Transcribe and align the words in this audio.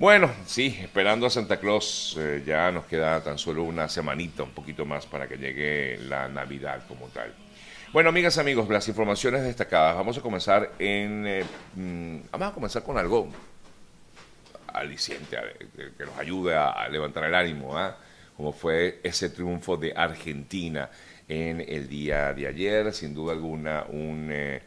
Bueno, 0.00 0.30
sí, 0.46 0.78
esperando 0.80 1.26
a 1.26 1.30
Santa 1.30 1.58
Claus, 1.60 2.16
eh, 2.18 2.42
ya 2.46 2.72
nos 2.72 2.86
queda 2.86 3.22
tan 3.22 3.36
solo 3.36 3.64
una 3.64 3.86
semanita, 3.86 4.42
un 4.44 4.52
poquito 4.52 4.86
más 4.86 5.04
para 5.04 5.28
que 5.28 5.36
llegue 5.36 5.98
la 5.98 6.26
Navidad 6.26 6.84
como 6.88 7.08
tal. 7.08 7.34
Bueno, 7.92 8.08
amigas, 8.08 8.38
amigos, 8.38 8.66
las 8.70 8.88
informaciones 8.88 9.42
destacadas. 9.42 9.94
Vamos 9.94 10.16
a 10.16 10.22
comenzar 10.22 10.72
en, 10.78 11.26
eh, 11.26 11.44
mm, 11.74 12.16
vamos 12.30 12.48
a 12.48 12.54
comenzar 12.54 12.82
con 12.82 12.96
algo 12.96 13.28
aliciente, 14.68 15.36
que, 15.76 16.06
nos 16.06 16.18
ayude 16.18 16.56
a, 16.56 16.88
levantar 16.88 17.24
el 17.24 17.34
ánimo, 17.34 17.76
¿ah? 17.76 17.98
como 18.38 18.54
fue 18.54 19.00
ese 19.02 19.28
triunfo 19.28 19.76
de 19.76 19.92
Argentina 19.94 20.88
en 21.28 21.60
el 21.60 21.90
día 21.90 22.32
de 22.32 22.46
ayer, 22.46 22.94
sin 22.94 23.12
duda 23.12 23.34
alguna 23.34 23.84
un 23.90 24.30
eh, 24.32 24.62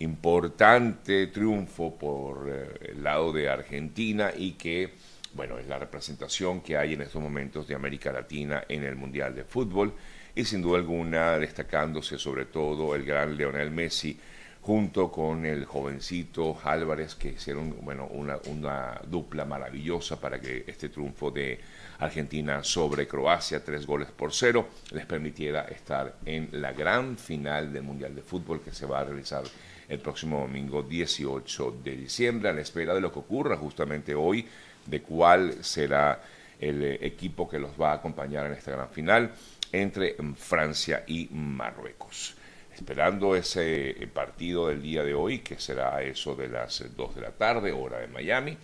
importante 0.00 1.26
triunfo 1.28 1.96
por 1.98 2.48
eh, 2.48 2.92
el 2.92 3.02
lado 3.02 3.32
de 3.32 3.48
Argentina 3.48 4.30
y 4.36 4.52
que, 4.52 4.94
bueno, 5.34 5.58
es 5.58 5.66
la 5.66 5.78
representación 5.78 6.60
que 6.60 6.76
hay 6.76 6.94
en 6.94 7.02
estos 7.02 7.20
momentos 7.20 7.66
de 7.66 7.74
América 7.74 8.12
Latina 8.12 8.64
en 8.68 8.84
el 8.84 8.96
Mundial 8.96 9.34
de 9.34 9.44
Fútbol. 9.44 9.92
Y 10.34 10.44
sin 10.44 10.62
duda 10.62 10.78
alguna 10.78 11.38
destacándose 11.38 12.18
sobre 12.18 12.44
todo 12.44 12.94
el 12.94 13.04
gran 13.04 13.36
Leonel 13.36 13.70
Messi 13.70 14.18
junto 14.62 15.10
con 15.10 15.46
el 15.46 15.64
jovencito 15.64 16.58
Álvarez 16.62 17.14
que 17.14 17.30
hicieron 17.30 17.74
bueno 17.82 18.06
una, 18.06 18.38
una 18.46 19.00
dupla 19.06 19.44
maravillosa 19.44 20.20
para 20.20 20.40
que 20.40 20.64
este 20.66 20.88
triunfo 20.88 21.30
de 21.30 21.58
Argentina 21.98 22.62
sobre 22.62 23.08
Croacia, 23.08 23.64
tres 23.64 23.86
goles 23.86 24.08
por 24.10 24.32
cero, 24.32 24.68
les 24.92 25.06
permitiera 25.06 25.62
estar 25.62 26.16
en 26.24 26.48
la 26.52 26.72
gran 26.72 27.16
final 27.16 27.72
del 27.72 27.82
Mundial 27.82 28.14
de 28.14 28.22
Fútbol 28.22 28.60
que 28.60 28.72
se 28.72 28.86
va 28.86 29.00
a 29.00 29.04
realizar 29.04 29.42
el 29.88 29.98
próximo 30.00 30.40
domingo 30.40 30.82
18 30.82 31.78
de 31.82 31.96
diciembre, 31.96 32.50
a 32.50 32.52
la 32.52 32.60
espera 32.60 32.94
de 32.94 33.00
lo 33.00 33.10
que 33.10 33.20
ocurra 33.20 33.56
justamente 33.56 34.14
hoy, 34.14 34.46
de 34.84 35.02
cuál 35.02 35.64
será 35.64 36.22
el 36.60 36.82
eh, 36.82 36.98
equipo 37.02 37.48
que 37.48 37.58
los 37.58 37.70
va 37.80 37.92
a 37.92 37.94
acompañar 37.94 38.46
en 38.46 38.52
esta 38.52 38.72
gran 38.72 38.90
final 38.90 39.32
entre 39.72 40.16
Francia 40.36 41.04
y 41.06 41.28
Marruecos. 41.30 42.37
Esperando 42.78 43.34
ese 43.34 43.90
eh, 43.90 44.06
partido 44.06 44.68
del 44.68 44.80
día 44.80 45.02
de 45.02 45.12
hoy, 45.12 45.40
que 45.40 45.58
será 45.58 46.00
eso 46.00 46.36
de 46.36 46.48
las 46.48 46.84
2 46.96 47.14
de 47.16 47.20
la 47.20 47.32
tarde, 47.32 47.72
hora 47.72 47.98
de 47.98 48.06
Miami. 48.06 48.56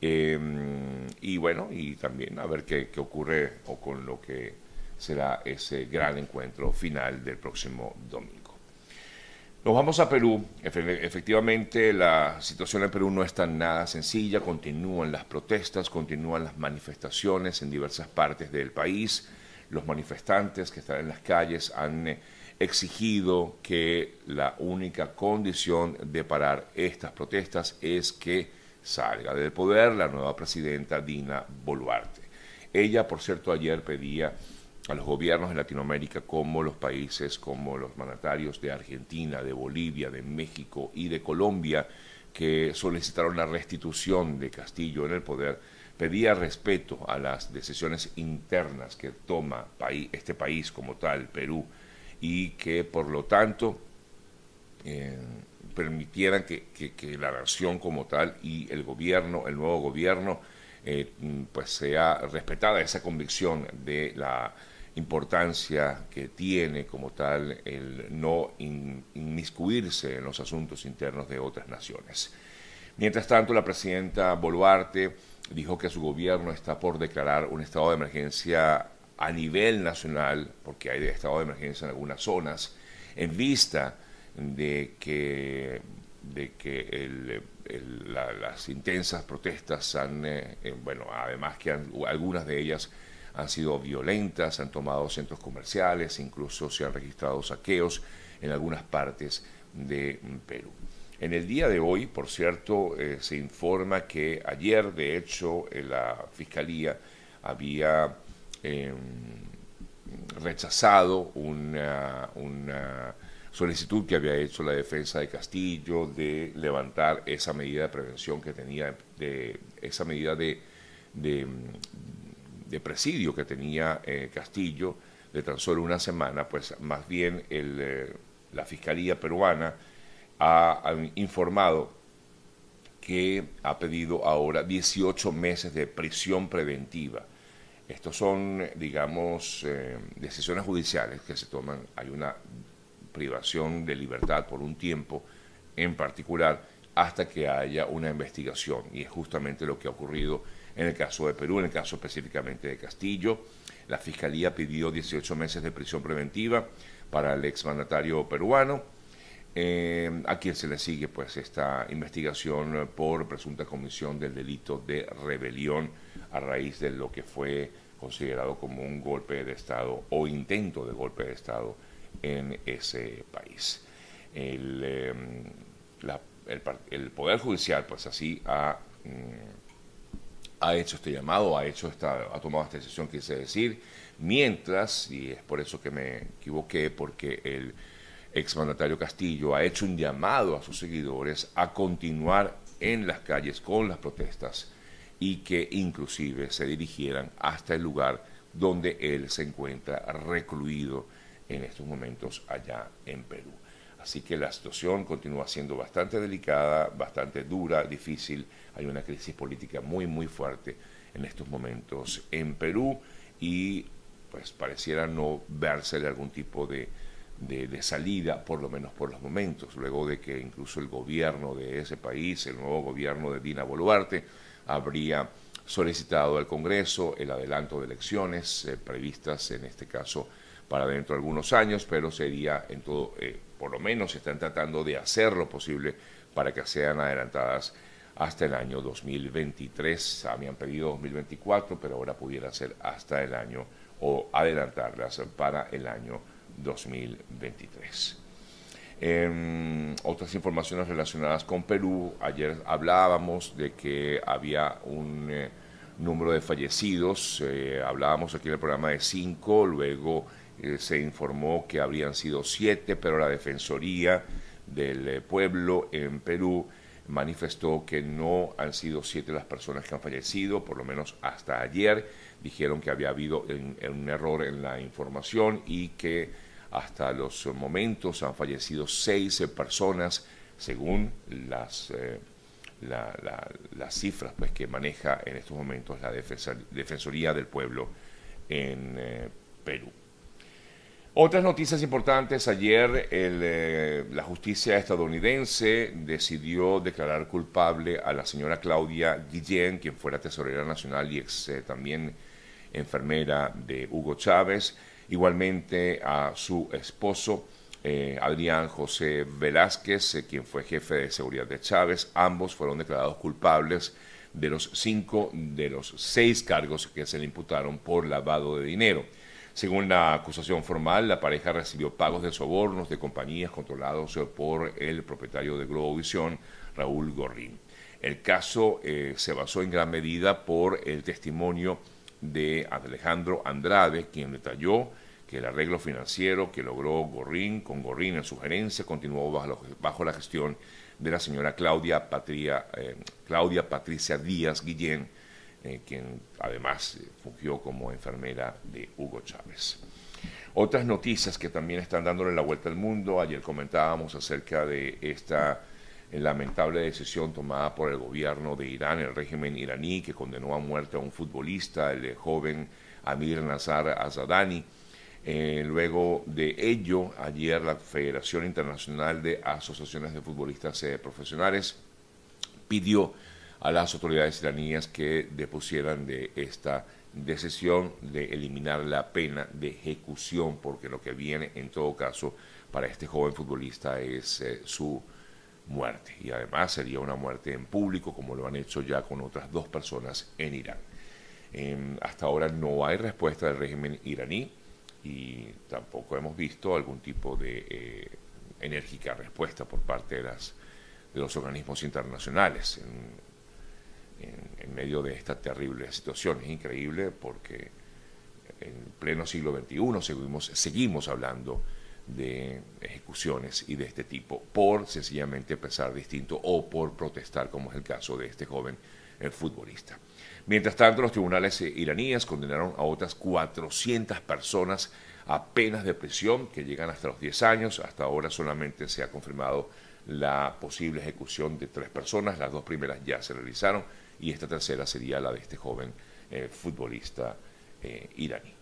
Em, 0.00 1.06
y 1.22 1.38
bueno, 1.38 1.68
y 1.70 1.96
también 1.96 2.38
a 2.38 2.44
ver 2.44 2.64
qué, 2.64 2.90
qué 2.90 3.00
ocurre 3.00 3.54
o 3.66 3.80
con 3.80 4.04
lo 4.04 4.20
que 4.20 4.54
será 4.98 5.40
ese 5.46 5.86
gran 5.86 6.18
encuentro 6.18 6.72
final 6.72 7.24
del 7.24 7.38
próximo 7.38 7.96
domingo. 8.10 8.54
Nos 9.64 9.74
vamos 9.74 9.98
a 9.98 10.08
Perú. 10.08 10.44
Efectivamente, 10.62 11.92
la 11.94 12.40
situación 12.40 12.84
en 12.84 12.90
Perú 12.90 13.10
no 13.10 13.22
está 13.22 13.46
nada 13.46 13.86
sencilla. 13.86 14.40
Continúan 14.40 15.10
las 15.10 15.24
protestas, 15.24 15.88
continúan 15.88 16.44
las 16.44 16.58
manifestaciones 16.58 17.62
en 17.62 17.70
diversas 17.70 18.08
partes 18.08 18.52
del 18.52 18.72
país. 18.72 19.26
Los 19.70 19.86
manifestantes 19.86 20.70
que 20.70 20.80
están 20.80 21.00
en 21.00 21.08
las 21.08 21.20
calles 21.20 21.72
han 21.74 22.08
eh, 22.08 22.18
exigido 22.58 23.56
que 23.62 24.18
la 24.26 24.56
única 24.58 25.14
condición 25.14 25.96
de 26.02 26.24
parar 26.24 26.70
estas 26.74 27.12
protestas 27.12 27.78
es 27.80 28.12
que 28.12 28.50
salga 28.82 29.34
del 29.34 29.52
poder 29.52 29.92
la 29.92 30.08
nueva 30.08 30.34
presidenta 30.34 31.00
Dina 31.00 31.44
Boluarte. 31.64 32.22
Ella, 32.72 33.06
por 33.06 33.20
cierto, 33.20 33.52
ayer 33.52 33.82
pedía 33.82 34.34
a 34.88 34.94
los 34.94 35.04
gobiernos 35.04 35.50
de 35.50 35.56
Latinoamérica 35.56 36.22
como 36.22 36.62
los 36.62 36.74
países, 36.74 37.38
como 37.38 37.76
los 37.76 37.96
mandatarios 37.96 38.60
de 38.60 38.72
Argentina, 38.72 39.42
de 39.42 39.52
Bolivia, 39.52 40.10
de 40.10 40.22
México 40.22 40.90
y 40.94 41.08
de 41.08 41.22
Colombia, 41.22 41.86
que 42.32 42.72
solicitaron 42.74 43.36
la 43.36 43.46
restitución 43.46 44.38
de 44.38 44.50
Castillo 44.50 45.06
en 45.06 45.12
el 45.12 45.22
poder, 45.22 45.60
pedía 45.96 46.34
respeto 46.34 47.04
a 47.08 47.18
las 47.18 47.52
decisiones 47.52 48.12
internas 48.16 48.96
que 48.96 49.10
toma 49.10 49.66
este 50.12 50.34
país 50.34 50.72
como 50.72 50.96
tal, 50.96 51.28
Perú, 51.28 51.66
y 52.20 52.50
que 52.50 52.84
por 52.84 53.08
lo 53.08 53.24
tanto 53.24 53.78
eh, 54.84 55.18
permitieran 55.74 56.44
que, 56.44 57.16
la 57.18 57.30
nación 57.30 57.78
como 57.78 58.06
tal 58.06 58.36
y 58.42 58.70
el 58.72 58.82
gobierno, 58.82 59.46
el 59.46 59.56
nuevo 59.56 59.80
gobierno, 59.80 60.40
eh, 60.84 61.12
pues 61.52 61.70
sea 61.70 62.18
respetada 62.18 62.80
esa 62.80 63.02
convicción 63.02 63.66
de 63.84 64.12
la 64.16 64.52
importancia 64.96 66.06
que 66.10 66.28
tiene 66.28 66.86
como 66.86 67.10
tal 67.10 67.60
el 67.64 68.06
no 68.10 68.52
inmiscuirse 68.58 70.16
en 70.16 70.24
los 70.24 70.40
asuntos 70.40 70.84
internos 70.84 71.28
de 71.28 71.38
otras 71.38 71.68
naciones. 71.68 72.34
Mientras 72.96 73.28
tanto, 73.28 73.54
la 73.54 73.62
presidenta 73.62 74.34
Boluarte 74.34 75.14
dijo 75.50 75.78
que 75.78 75.88
su 75.88 76.00
gobierno 76.00 76.50
está 76.50 76.78
por 76.80 76.98
declarar 76.98 77.46
un 77.46 77.60
estado 77.60 77.90
de 77.90 77.96
emergencia 77.96 78.88
a 79.18 79.32
nivel 79.32 79.82
nacional, 79.82 80.50
porque 80.64 80.90
hay 80.90 81.04
estado 81.04 81.38
de 81.38 81.44
emergencia 81.44 81.86
en 81.86 81.90
algunas 81.90 82.22
zonas, 82.22 82.76
en 83.16 83.36
vista 83.36 83.96
de 84.36 84.94
que, 85.00 85.82
de 86.22 86.52
que 86.52 87.42
las 88.06 88.68
intensas 88.68 89.24
protestas 89.24 89.96
han, 89.96 90.24
eh, 90.24 90.58
eh, 90.62 90.74
bueno, 90.82 91.06
además 91.12 91.58
que 91.58 91.72
algunas 92.06 92.46
de 92.46 92.60
ellas 92.60 92.90
han 93.34 93.48
sido 93.48 93.78
violentas, 93.80 94.60
han 94.60 94.70
tomado 94.70 95.08
centros 95.10 95.40
comerciales, 95.40 96.18
incluso 96.20 96.70
se 96.70 96.84
han 96.84 96.94
registrado 96.94 97.42
saqueos 97.42 98.02
en 98.40 98.52
algunas 98.52 98.84
partes 98.84 99.44
de 99.72 100.20
Perú. 100.46 100.70
En 101.20 101.32
el 101.32 101.48
día 101.48 101.68
de 101.68 101.80
hoy, 101.80 102.06
por 102.06 102.28
cierto, 102.28 102.96
eh, 102.96 103.18
se 103.20 103.36
informa 103.36 104.06
que 104.06 104.40
ayer, 104.46 104.92
de 104.92 105.16
hecho, 105.16 105.64
la 105.72 106.24
Fiscalía 106.32 106.96
había 107.42 108.14
em, 108.62 108.86
rechazado 110.42 111.32
una, 111.34 112.30
solicitud 113.50 114.06
que 114.06 114.14
había 114.14 114.36
hecho 114.36 114.62
la 114.62 114.72
defensa 114.72 115.20
de 115.20 115.28
Castillo 115.28 116.06
de 116.06 116.52
levantar 116.54 117.22
esa 117.26 117.52
medida 117.52 117.82
de 117.82 117.88
prevención 117.88 118.40
que 118.40 118.52
tenía, 118.52 118.96
de 119.18 119.58
esa 119.82 120.04
medida 120.04 120.36
de, 120.36 120.60
de 122.68 122.80
presidio 122.80 123.34
que 123.34 123.44
tenía 123.44 124.00
eh, 124.04 124.30
Castillo 124.32 124.96
de 125.32 125.42
tan 125.42 125.58
solo 125.58 125.82
una 125.82 125.98
semana, 125.98 126.48
pues 126.48 126.78
más 126.80 127.06
bien 127.08 127.44
eh, 127.50 128.14
la 128.52 128.64
Fiscalía 128.64 129.18
peruana 129.18 129.74
ha, 130.38 130.94
informado 131.14 131.92
que 133.00 133.44
ha 133.62 133.78
pedido 133.78 134.24
ahora 134.24 134.62
18 134.62 135.32
meses 135.32 135.74
de 135.74 135.86
prisión 135.86 136.48
preventiva. 136.48 137.26
Estos 137.88 138.18
son, 138.18 138.68
digamos, 138.74 139.64
eh, 139.66 139.96
decisiones 140.16 140.64
judiciales 140.64 141.22
que 141.22 141.36
se 141.36 141.46
toman. 141.46 141.86
Hay 141.96 142.10
una 142.10 142.36
privación 143.12 143.86
de 143.86 143.96
libertad 143.96 144.46
por 144.46 144.60
un 144.60 144.76
tiempo 144.76 145.24
en 145.74 145.96
particular 145.96 146.62
hasta 146.94 147.28
que 147.28 147.48
haya 147.48 147.86
una 147.86 148.10
investigación. 148.10 148.82
Y 148.92 149.02
es 149.02 149.08
justamente 149.08 149.64
lo 149.64 149.78
que 149.78 149.88
ha 149.88 149.90
ocurrido 149.90 150.42
en 150.76 150.86
el 150.86 150.94
caso 150.94 151.26
de 151.28 151.34
Perú, 151.34 151.60
en 151.60 151.66
el 151.66 151.70
caso 151.70 151.96
específicamente 151.96 152.68
de 152.68 152.76
Castillo. 152.76 153.40
La 153.88 153.98
Fiscalía 153.98 154.54
pidió 154.54 154.90
18 154.90 155.34
meses 155.34 155.62
de 155.62 155.70
prisión 155.70 156.02
preventiva 156.02 156.68
para 157.10 157.34
el 157.34 157.44
exmandatario 157.46 158.28
peruano, 158.28 158.82
eh, 159.60 160.22
a 160.26 160.38
quien 160.38 160.54
se 160.54 160.68
le 160.68 160.78
sigue 160.78 161.08
pues 161.08 161.36
esta 161.36 161.84
investigación 161.90 162.90
por 162.94 163.26
presunta 163.26 163.64
comisión 163.64 164.16
del 164.16 164.32
delito 164.32 164.78
de 164.86 165.02
rebelión 165.24 165.90
a 166.30 166.38
raíz 166.38 166.78
de 166.78 166.90
lo 166.90 167.10
que 167.10 167.24
fue 167.24 167.68
considerado 167.98 168.54
como 168.54 168.82
un 168.82 169.00
golpe 169.00 169.42
de 169.42 169.50
Estado 169.50 170.04
o 170.10 170.28
intento 170.28 170.86
de 170.86 170.92
golpe 170.92 171.24
de 171.24 171.32
Estado 171.32 171.76
en 172.22 172.60
ese 172.66 173.24
país. 173.32 173.84
El, 174.32 174.80
eh, 174.84 175.12
Poder 177.16 177.40
Judicial 177.40 177.84
pues 177.84 178.06
así 178.06 178.40
ha... 178.44 178.78
Mm, 179.02 179.58
ha 180.60 180.74
hecho 180.76 180.96
este 180.96 181.10
llamado, 181.10 181.56
ha, 181.58 181.66
hecho 181.66 181.88
esta, 181.88 182.28
ha 182.32 182.40
tomado 182.40 182.64
esta 182.64 182.78
decisión, 182.78 183.06
quise 183.06 183.36
decir, 183.36 183.80
mientras, 184.18 185.08
y 185.08 185.30
es 185.30 185.42
por 185.42 185.60
eso 185.60 185.80
que 185.80 185.90
me 185.90 186.16
equivoqué, 186.18 186.90
porque 186.90 187.40
el 187.44 187.74
exmandatario 188.38 188.98
Castillo 188.98 189.54
ha 189.54 189.62
hecho 189.62 189.84
un 189.84 189.96
llamado 189.96 190.56
a 190.56 190.62
sus 190.62 190.78
seguidores 190.78 191.50
a 191.54 191.72
continuar 191.72 192.56
en 192.80 193.06
las 193.06 193.20
calles 193.20 193.60
con 193.60 193.88
las 193.88 193.98
protestas 193.98 194.70
y 195.20 195.38
que 195.38 195.68
inclusive 195.72 196.50
se 196.50 196.66
dirigieran 196.66 197.30
hasta 197.38 197.74
el 197.74 197.82
lugar 197.82 198.24
donde 198.52 198.96
él 199.00 199.30
se 199.30 199.42
encuentra 199.42 199.98
recluido 200.12 201.06
en 201.48 201.64
estos 201.64 201.86
momentos 201.86 202.42
allá 202.48 202.88
en 203.06 203.24
Perú. 203.24 203.50
Así 203.98 204.20
que 204.20 204.36
la 204.36 204.52
situación 204.52 205.04
continúa 205.04 205.48
siendo 205.48 205.76
bastante 205.76 206.20
delicada, 206.20 206.88
bastante 206.88 207.44
dura, 207.44 207.84
difícil. 207.84 208.46
Hay 208.76 208.86
una 208.86 209.02
crisis 209.02 209.34
política 209.34 209.80
muy, 209.80 210.06
muy 210.06 210.28
fuerte 210.28 210.76
en 211.14 211.24
estos 211.24 211.48
momentos 211.48 212.22
en 212.30 212.54
Perú 212.54 213.00
y 213.40 213.86
pues 214.30 214.52
pareciera 214.52 215.06
no 215.06 215.42
verse 215.48 215.96
algún 216.06 216.30
tipo 216.30 216.66
de, 216.66 216.88
de, 217.40 217.82
salida, 217.82 218.44
por 218.44 218.60
lo 218.60 218.68
menos 218.68 218.92
por 218.92 219.10
los 219.10 219.22
momentos, 219.22 219.76
luego 219.76 220.06
de 220.06 220.20
que 220.20 220.38
incluso 220.38 220.80
el 220.80 220.88
gobierno 220.88 221.54
de 221.54 221.80
ese 221.80 221.96
país, 221.96 222.46
el 222.46 222.56
nuevo 222.56 222.82
gobierno 222.82 223.30
de 223.30 223.40
Dina 223.40 223.62
Boluarte, 223.62 224.24
habría 224.66 225.28
solicitado 225.64 226.38
al 226.38 226.46
Congreso 226.46 227.14
el 227.16 227.30
adelanto 227.30 227.78
de 227.78 227.86
elecciones 227.86 228.64
eh, 228.64 228.76
previstas 228.76 229.50
en 229.50 229.64
este 229.64 229.86
caso 229.86 230.28
para 230.68 230.86
dentro 230.86 231.14
de 231.14 231.20
algunos 231.20 231.52
años, 231.52 231.86
pero 231.88 232.10
sería 232.10 232.66
en 232.68 232.82
todo, 232.82 233.14
eh, 233.20 233.38
por 233.58 233.70
lo 233.70 233.78
menos 233.78 234.14
están 234.14 234.38
tratando 234.38 234.84
de 234.84 234.96
hacer 234.96 235.34
lo 235.34 235.48
posible 235.48 235.94
para 236.34 236.52
que 236.52 236.66
sean 236.66 237.00
adelantadas 237.00 237.74
hasta 238.16 238.46
el 238.46 238.54
año 238.54 238.80
2023. 238.82 240.24
Habían 240.26 240.56
pedido 240.56 240.90
2024, 240.90 241.78
pero 241.80 241.96
ahora 241.96 242.14
pudiera 242.14 242.52
ser 242.52 242.76
hasta 242.80 243.22
el 243.22 243.34
año 243.34 243.66
o 244.00 244.28
adelantarlas 244.32 245.22
para 245.36 245.68
el 245.70 245.86
año 245.86 246.20
2023. 246.62 248.28
Em, 249.00 249.94
otras 250.02 250.34
informaciones 250.34 250.88
relacionadas 250.88 251.44
con 251.44 251.62
Perú. 251.62 252.14
Ayer 252.20 252.56
hablábamos 252.66 253.56
de 253.56 253.72
que 253.72 254.20
había 254.26 254.78
un 254.84 255.28
eh, 255.30 255.50
número 255.98 256.32
de 256.32 256.40
fallecidos. 256.40 257.42
Eh, 257.46 257.80
hablábamos 257.84 258.34
aquí 258.34 258.48
en 258.48 258.54
el 258.54 258.58
programa 258.58 258.90
de 258.90 258.98
cinco. 258.98 259.64
Luego 259.66 260.26
eh, 260.60 260.78
se 260.78 260.98
informó 261.00 261.66
que 261.68 261.80
habrían 261.80 262.12
sido 262.14 262.42
siete, 262.42 262.96
pero 262.96 263.18
la 263.18 263.28
Defensoría 263.28 264.24
del 264.66 265.22
Pueblo 265.22 265.88
en 265.92 266.18
Perú 266.18 266.66
manifestó 267.06 267.84
que 267.86 268.02
no 268.02 268.54
han 268.58 268.72
sido 268.72 269.04
siete 269.04 269.32
las 269.32 269.44
personas 269.44 269.86
que 269.86 269.94
han 269.94 270.00
fallecido, 270.00 270.64
por 270.64 270.76
lo 270.76 270.84
menos 270.84 271.14
hasta 271.22 271.60
ayer. 271.60 272.10
Dijeron 272.42 272.80
que 272.80 272.90
había 272.90 273.10
habido 273.10 273.46
un 273.88 274.08
error 274.08 274.44
en 274.44 274.60
la 274.60 274.80
información 274.80 275.62
y 275.66 275.90
que 275.90 276.47
hasta 276.70 277.12
los 277.12 277.46
momentos 277.46 278.22
han 278.22 278.34
fallecido 278.34 278.86
seis 278.86 279.42
personas, 279.54 280.26
según 280.56 281.10
las, 281.30 281.90
eh, 281.90 282.20
las 282.80 283.94
cifras 283.94 284.32
pues, 284.36 284.52
que 284.52 284.66
maneja 284.66 285.20
en 285.24 285.36
estos 285.36 285.56
momentos 285.56 286.00
la 286.00 286.12
Defensoría 286.12 287.32
del 287.32 287.46
Pueblo 287.46 287.88
en 288.48 288.96
eh, 288.98 289.28
Perú. 289.64 289.90
Otras 291.14 291.42
noticias 291.42 291.82
importantes. 291.82 292.46
Ayer 292.46 293.08
eh, 293.10 294.04
la 294.12 294.22
justicia 294.22 294.76
estadounidense 294.76 295.92
decidió 295.94 296.78
declarar 296.80 297.26
culpable 297.26 297.98
a 297.98 298.12
la 298.12 298.24
señora 298.24 298.60
Claudia 298.60 299.26
Guillén, 299.30 299.78
quien 299.78 299.96
fuera 299.96 300.20
tesorera 300.20 300.64
nacional 300.64 301.10
y 301.10 301.18
ex 301.18 301.50
también 301.66 302.14
enfermera 302.72 303.50
de 303.54 303.88
Hugo 303.90 304.14
Chávez 304.14 304.76
igualmente 305.08 306.00
a 306.02 306.32
su 306.34 306.68
esposo 306.72 307.46
eh, 307.84 308.18
Adrián 308.20 308.68
José 308.68 309.24
Velázquez, 309.24 310.16
eh, 310.16 310.26
quien 310.26 310.44
fue 310.44 310.64
jefe 310.64 310.94
de 310.94 311.10
seguridad 311.10 311.46
de 311.46 311.60
Chávez. 311.60 312.10
Ambos 312.14 312.54
fueron 312.54 312.78
declarados 312.78 313.16
culpables 313.16 313.96
de 314.32 314.50
los 314.50 314.70
cinco 314.74 315.30
de 315.32 315.70
los 315.70 315.94
seis 315.96 316.42
cargos 316.42 316.86
que 316.86 317.06
se 317.06 317.18
le 317.18 317.24
imputaron 317.24 317.78
por 317.78 318.06
lavado 318.06 318.58
de 318.58 318.66
dinero. 318.66 319.04
Según 319.54 319.88
la 319.88 320.14
acusación 320.14 320.62
formal, 320.62 321.08
la 321.08 321.18
pareja 321.18 321.52
recibió 321.52 321.94
pagos 321.94 322.22
de 322.22 322.30
sobornos 322.30 322.88
de 322.88 322.98
compañías 322.98 323.50
controlados 323.50 324.18
por 324.36 324.72
el 324.80 325.02
propietario 325.02 325.58
de 325.58 325.66
Globovisión, 325.66 326.38
Raúl 326.76 327.12
Gorrín. 327.12 327.58
El 328.00 328.22
caso 328.22 328.80
eh, 328.84 329.14
se 329.16 329.32
basó 329.32 329.62
en 329.62 329.70
gran 329.70 329.90
medida 329.90 330.44
por 330.44 330.80
el 330.86 331.02
testimonio 331.02 331.78
de 332.20 332.66
Alejandro 332.70 333.42
Andrade, 333.44 334.08
quien 334.12 334.32
detalló 334.32 334.90
que 335.26 335.38
el 335.38 335.44
arreglo 335.44 335.78
financiero 335.78 336.50
que 336.50 336.62
logró 336.62 337.00
Gorrín, 337.02 337.60
con 337.60 337.82
Gorrín 337.82 338.16
en 338.16 338.24
su 338.24 338.38
gerencia, 338.38 338.84
continuó 338.84 339.30
bajo, 339.80 340.04
la 340.04 340.12
gestión 340.12 340.56
de 340.98 341.10
la 341.10 341.20
señora 341.20 341.54
Claudia, 341.54 342.08
Patria, 342.08 342.66
eh, 342.76 342.96
Claudia 343.26 343.68
Patricia 343.68 344.16
Díaz 344.16 344.64
Guillén, 344.64 345.06
eh, 345.62 345.82
quien 345.86 346.20
además 346.40 346.96
eh, 346.96 347.08
fungió 347.22 347.60
como 347.60 347.92
enfermera 347.92 348.56
de 348.64 348.88
Hugo 348.96 349.20
Chávez. 349.20 349.78
Otras 350.54 350.84
noticias 350.84 351.36
que 351.36 351.50
también 351.50 351.80
están 351.80 352.04
dándole 352.04 352.34
la 352.34 352.42
vuelta 352.42 352.68
al 352.68 352.76
mundo, 352.76 353.20
ayer 353.20 353.42
comentábamos 353.42 354.14
acerca 354.14 354.64
de 354.64 354.98
esta 355.00 355.60
lamentable 356.12 356.80
decisión 356.80 357.32
tomada 357.32 357.74
por 357.74 357.90
el 357.90 357.98
gobierno 357.98 358.56
de 358.56 358.66
Irán, 358.66 359.00
el 359.00 359.14
régimen 359.14 359.56
iraní, 359.56 360.00
que 360.00 360.14
condenó 360.14 360.54
a 360.54 360.58
muerte 360.58 360.96
a 360.96 361.00
un 361.00 361.12
futbolista, 361.12 361.92
el 361.92 362.14
joven 362.14 362.68
Amir 363.04 363.42
Nazar 363.42 363.88
Azadani. 363.88 364.64
Eh, 365.24 365.62
luego 365.66 366.22
de 366.26 366.54
ello, 366.58 367.10
ayer 367.18 367.60
la 367.60 367.76
Federación 367.76 368.46
Internacional 368.46 369.22
de 369.22 369.40
Asociaciones 369.44 370.14
de 370.14 370.22
Futbolistas 370.22 370.82
eh, 370.84 370.98
Profesionales 370.98 371.76
pidió 372.66 373.12
a 373.60 373.72
las 373.72 373.92
autoridades 373.94 374.40
iraníes 374.40 374.88
que 374.88 375.28
depusieran 375.30 376.06
de 376.06 376.30
esta 376.36 376.86
decisión 377.12 377.92
de 378.00 378.26
eliminar 378.26 378.80
la 378.80 379.12
pena 379.12 379.48
de 379.52 379.68
ejecución, 379.68 380.58
porque 380.62 380.88
lo 380.88 381.00
que 381.00 381.12
viene 381.12 381.50
en 381.54 381.70
todo 381.70 381.96
caso 381.96 382.34
para 382.70 382.86
este 382.86 383.06
joven 383.06 383.34
futbolista 383.34 384.00
es 384.00 384.40
eh, 384.40 384.62
su 384.64 385.02
muerte. 385.68 386.16
Y 386.20 386.30
además 386.30 386.72
sería 386.72 387.00
una 387.00 387.14
muerte 387.14 387.52
en 387.52 387.66
público, 387.66 388.14
como 388.14 388.34
lo 388.34 388.46
han 388.46 388.56
hecho 388.56 388.80
ya 388.82 389.02
con 389.02 389.20
otras 389.20 389.50
dos 389.52 389.68
personas 389.68 390.32
en 390.38 390.54
Irán. 390.54 390.78
Em, 391.52 391.96
hasta 392.02 392.26
ahora 392.26 392.48
no 392.48 392.84
hay 392.84 392.96
respuesta 392.96 393.46
del 393.46 393.56
régimen 393.56 393.98
iraní 394.04 394.52
y 395.02 395.44
tampoco 395.68 396.16
hemos 396.16 396.36
visto 396.36 396.76
algún 396.76 397.00
tipo 397.00 397.36
de 397.36 397.66
eh, 397.68 398.10
enérgica 398.60 399.14
respuesta 399.14 399.64
por 399.64 399.80
parte 399.80 400.22
de, 400.22 400.30
los 401.14 401.36
organismos 401.36 401.82
internacionales 401.82 402.78
en, 402.78 403.28
medio 404.74 405.02
de 405.02 405.14
esta 405.14 405.40
terrible 405.40 405.90
situación. 405.90 406.38
Es 406.42 406.48
increíble 406.48 407.10
porque 407.10 407.70
en 408.60 408.92
pleno 408.98 409.26
siglo 409.26 409.52
XXI 409.58 410.02
seguimos, 410.02 410.46
seguimos 410.46 411.08
hablando 411.08 411.64
de 412.16 412.62
ejecuciones 412.80 413.64
y 413.68 413.76
de 413.76 413.84
este 413.84 414.04
tipo 414.04 414.42
por 414.52 414.86
sencillamente 414.86 415.56
pensar 415.56 415.92
distinto 415.92 416.40
o 416.42 416.68
por 416.68 416.96
protestar, 416.96 417.50
como 417.50 417.70
es 417.70 417.76
el 417.76 417.82
caso 417.82 418.16
de 418.16 418.26
este 418.26 418.46
joven 418.46 418.76
eh, 419.20 419.30
futbolista. 419.30 419.98
Mientras 420.46 420.76
tanto, 420.76 421.02
los 421.02 421.12
tribunales 421.12 421.60
eh, 421.60 421.72
iraníes 421.74 422.24
condenaron 422.24 422.72
a 422.76 422.82
otras 422.82 423.14
400 423.14 424.20
personas 424.20 424.92
a 425.26 425.44
penas 425.44 425.84
de 425.84 425.92
prisión 425.94 426.48
que 426.48 426.64
llegan 426.64 426.88
hasta 426.88 427.08
los 427.08 427.20
10 427.20 427.42
años. 427.42 427.80
Hasta 427.80 428.04
ahora 428.04 428.30
solamente 428.30 428.88
se 428.88 429.02
ha 429.02 429.10
confirmado 429.10 429.70
la 430.06 430.56
posible 430.58 431.02
ejecución 431.02 431.58
de 431.58 431.66
tres 431.66 431.90
personas. 431.90 432.38
Las 432.38 432.50
dos 432.50 432.62
primeras 432.62 433.04
ya 433.04 433.20
se 433.20 433.34
realizaron 433.34 433.84
y 434.20 434.32
esta 434.32 434.48
tercera 434.48 434.86
sería 434.86 435.20
la 435.20 435.32
de 435.32 435.40
este 435.40 435.56
joven 435.56 435.92
eh, 436.30 436.48
futbolista 436.50 437.36
iraní. 438.16 438.57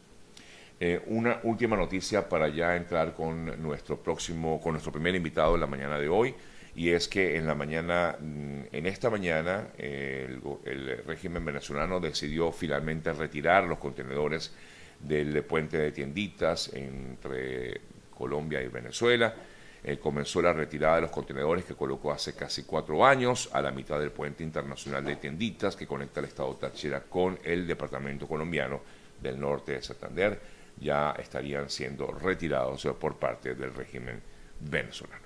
Eh, 0.79 1.01
una 1.07 1.41
última 1.45 1.75
noticia 1.75 2.29
para 2.29 2.49
ya 2.49 2.77
entrar 2.77 3.15
con 3.15 3.63
nuestro 3.63 3.97
próximo, 3.97 4.61
con 4.61 4.73
nuestro 4.73 4.93
primer 4.93 5.15
invitado 5.15 5.55
en 5.55 5.63
la 5.63 5.67
mañana 5.67 5.99
de 5.99 6.07
hoy, 6.07 6.35
y 6.75 6.91
es 6.91 7.09
que 7.09 7.37
en 7.37 7.47
la 7.47 7.55
mañana, 7.55 8.17
mm, 8.21 8.61
en 8.73 8.87
esta 8.87 9.09
mañana, 9.09 9.69
el, 9.79 10.43
régimen 11.07 11.43
venezolano 11.47 11.99
decidió 11.99 12.53
finalmente 12.53 13.11
retirar 13.15 13.65
los 13.65 13.79
contenedores 13.79 14.53
del 15.01 15.43
puente 15.45 15.79
de 15.79 15.93
tienditas 15.93 16.71
entre 16.75 17.81
Colombia 18.15 18.61
y 18.61 18.69
Venezuela. 18.69 19.35
Eh, 19.83 19.99
comenzó 19.99 20.43
la 20.43 20.53
retirada 20.53 20.97
de 20.97 21.03
los 21.03 21.11
contenedores 21.11 21.65
que 21.65 21.75
colocó 21.75 22.13
hace 22.13 22.35
casi 22.35 22.65
cuatro 22.65 23.07
años 23.07 23.49
a 23.53 23.63
la 23.63 23.71
mitad 23.71 23.99
del 23.99 24.11
puente 24.11 24.43
internacional 24.43 25.05
de 25.05 25.17
tienditas 25.17 25.77
que 25.77 25.87
conecta 25.87 26.21
el 26.21 26.27
estado 26.27 26.55
Táchira 26.57 27.01
con 27.03 27.39
el 27.45 27.67
departamento 27.67 28.27
colombiano 28.27 28.83
del 29.23 29.41
norte 29.41 29.73
de 29.73 29.83
Santander 29.83 30.56
ya 30.79 31.15
estarían 31.19 31.71
siendo 31.71 32.07
retirados 32.13 32.87
por 33.01 33.17
parte 33.19 33.55
del 33.55 33.75
régimen 33.75 34.23
venezolano. 34.61 35.26